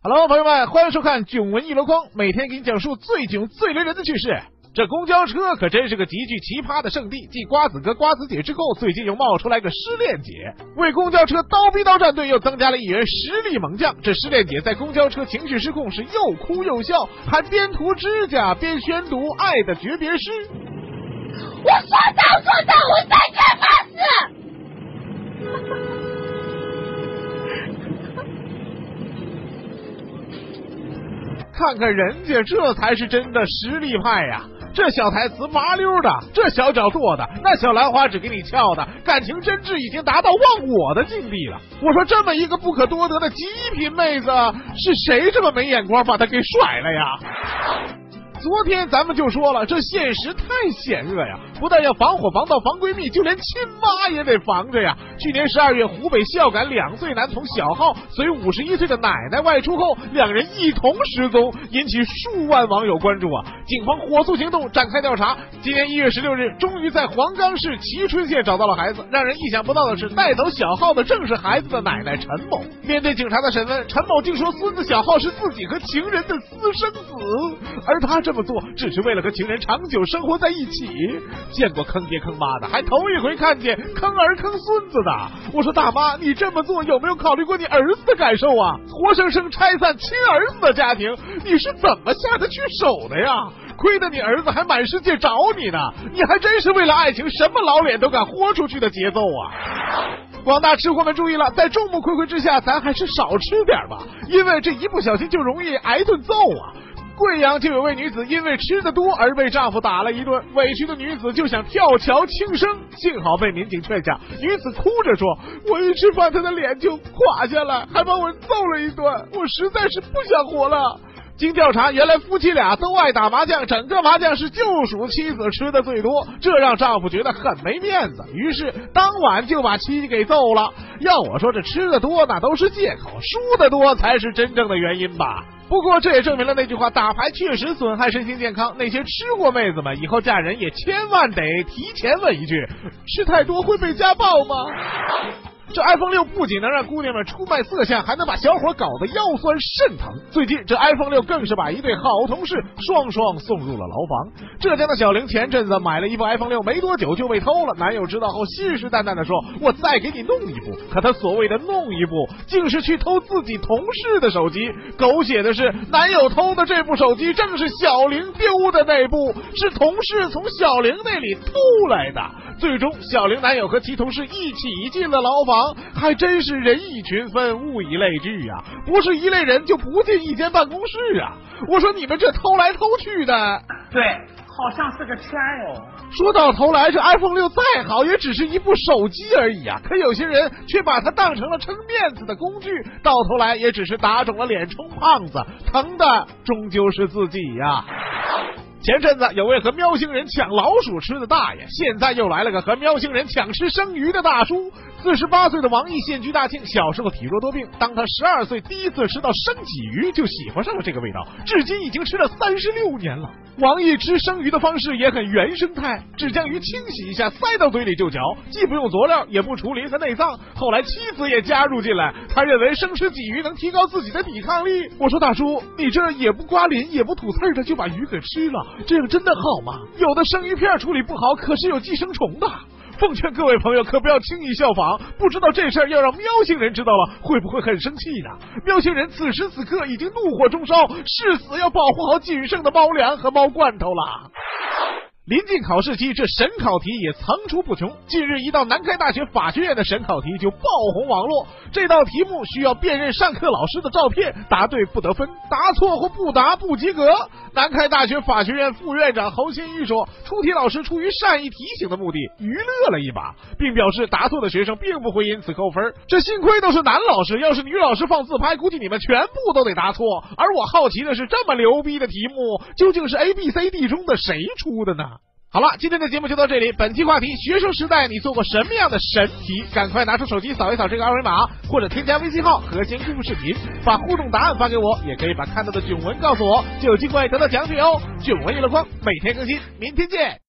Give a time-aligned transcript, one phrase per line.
[0.00, 4.40] Hello，朋友们，欢迎收看《囧闻一箩筐》，每天给你讲述最囧、最雷人的趣事。
[4.78, 13.96] 这公交车可真是个极具奇葩的圣地，继瓜子哥、瓜子姐之后，最近又冒出来个失恋姐，为公交车刀逼刀战队又增加了一员实力猛将。
[14.02, 20.30] 这失恋姐在公交车情绪失控时，又哭又笑，还边涂指甲边宣读爱的诀别诗。
[21.64, 23.98] 我说到做到，我再干嘛事？
[31.52, 34.44] 看看人家，这才是真的实力派呀！
[34.78, 41.58] 这小台词麻溜的，这小脚做的，那小兰花指给你翘的，感情真挚已经达到忘我的境地了。
[41.82, 44.30] 我说这么一个不可多得的极品妹子，
[44.76, 47.02] 是谁这么没眼光把她给甩了呀？
[48.40, 51.38] 昨天咱们就说了，这现实太险恶呀！
[51.58, 54.96] 不但要防火防盗防闺蜜，就连亲妈也得防着呀。
[55.18, 63.44] 去年十二月，湖北孝感两岁男童小浩随五十一岁的奶奶外出后，两人一同失踪，引起数万网友关注啊！
[63.66, 65.36] 警方火速行动，展开调查。
[65.60, 69.04] 今年一月十六日，终于在黄冈市蕲春县找到了孩子。
[69.10, 72.62] 让人意想不到的是，带走小浩的正是孩子的奶奶陈某。
[72.84, 77.00] 面对警察的审问，陈某竟说孙子小浩是自己和情人的私生子，
[77.84, 80.86] 而他这么做只是为了和情人长久生活在一起。
[81.50, 85.10] 见过坑爹坑妈的，还头一回看见坑儿坑孙子的。
[85.54, 88.76] 我说大妈，你这么做有没有考虑过你儿子的感受啊？
[88.90, 93.32] 活生生拆散亲儿子的家庭，你是怎么下得去手的呀？
[93.78, 95.78] 亏得你儿子还满世界找你呢，
[96.12, 100.04] 你还真是为了爱情什么老脸都敢豁出去的节奏啊！
[100.44, 106.76] 广大吃货们注意了，在众目睽睽之下，咱还是少吃点吧，因为这一不小心就容易挨顿揍啊！
[107.18, 114.18] 贵阳就有位女子因为吃的多而被丈夫打了一顿，委屈的女子就想跳桥轻生，幸好被民警劝下。
[114.40, 115.26] 女子哭着说
[115.68, 121.00] ：“我一吃饭，他的脸就垮下来，还把我揍了一顿，我实在是不想活了。”
[121.36, 130.72] 经调查，原来夫妻俩都爱打麻将，整个麻将是就属妻子吃的最多，这让丈夫觉得很没面子，于是当晚就把妻子给揍了。
[131.00, 135.44] 要我说，这吃的多那都是借口，输的多才是真正的原因吧。
[135.68, 138.74] 不过这也证明了那句话：打牌确实损害身心健康。
[138.78, 142.66] 那些吃过妹子们，以后嫁人也千万得提前问一句：
[143.06, 144.54] 吃太多会被家暴吗？
[145.74, 150.08] 这 iPhone 六不仅能让姑娘们出卖色相，还能把小伙搞得腰酸肾疼。
[150.30, 152.54] 最近这 iPhone 六更是把一对好同事
[152.86, 154.32] 双双送入了牢房。
[154.60, 157.74] 浙江的小玲前阵子买了一部 iPhone 六，没多久就被偷了。
[157.78, 164.70] 男友知道后信誓旦旦的说：“我再给你弄一部。”可他所谓的弄一部，竟是去偷自己同事的手机。
[164.96, 171.52] 狗血的是，男友偷的这部手机正是小玲丢的那部，是同事从小玲那里偷
[171.90, 172.20] 来的。
[172.58, 178.62] 最终，小玲男友和其同事一起进了牢房，还真是人以群分，物以类聚呀！
[178.84, 181.36] 不是一类人就不进一间办公室啊！
[181.68, 184.02] 我说你们这偷来偷去的，对，
[184.46, 185.32] 好像是个圈
[185.66, 185.80] 哟。
[186.10, 189.80] 说到头来，这 iPhone 六再好，也只是一部手机而已啊！
[189.84, 192.70] 可有些人却把它当成了撑面子的工具，
[193.02, 197.84] 到头来也只是打肿了脸充胖子，疼的终究是自己呀！
[198.80, 204.72] 前阵子有位和喵星人抢老鼠吃的大爷，现在又来了个和喵星人抢吃生鱼的大叔。
[205.00, 213.30] 四十八岁的王毅现居大庆，小时候体弱多病，当他十二岁第一次吃到生鲫鱼，就喜欢上了这个味道，至今已经吃了三十六年了。
[213.60, 218.20] 王毅吃生鱼的方式也很原生态，只将鱼清洗一下，塞到嘴里就嚼，
[218.50, 220.36] 既不用佐料，也不处理和内脏。
[220.54, 224.90] 后来妻子也加入进来，他认为生吃鲫鱼能提高自己的抵抗力。
[224.98, 229.80] 我说大叔，你这也不刮鳞也不吐刺的就把鱼给吃了，这样真的好吗？
[229.96, 232.50] 有的生鱼片处理不好，可是有寄生虫的。
[232.98, 235.00] 奉劝各位朋友，可不要轻易效仿。
[235.18, 238.30] 不知道这事儿要让喵星人知道了，会不会很生气呢？
[238.64, 244.30] 喵星人此时此刻已经怒火中烧，誓死要保护好仅剩的猫粮和猫罐头了。
[245.28, 247.92] 临近考试期，这审考题也层出不穷。
[248.06, 250.58] 近日，一道南开大学法学院的审考题就爆
[250.94, 251.46] 红网络。
[251.70, 257.12] 这道题目需要辨认上课老师的照片，答对不得分，答错或不答不及格。
[257.52, 265.92] 南开大学法学院副院长侯新玉说，出题老师出于善意提醒的目的，娱乐了一把，并表示答错的学生并不会因此扣分。
[266.06, 270.24] 这幸亏都是男老师，要是女老师放自拍，估计你们全部都得答错。
[270.38, 275.17] 而我好奇的是，这么牛逼的题目，究竟是 A、B、C、D 中的谁出的呢？
[275.50, 276.72] 好了，今天的节目就到这里。
[276.72, 279.64] 本期话题：学生时代你做过什么样的神题？
[279.72, 287.98] 赶快拿出手机扫一扫这个二维码，或者添加微信号“和谐故事视频”，把互动答案发给我，也可以把看到的囧文告诉我，就有机会得到奖品哦。
[288.20, 290.47] 囧文娱乐光每天更新，明天见。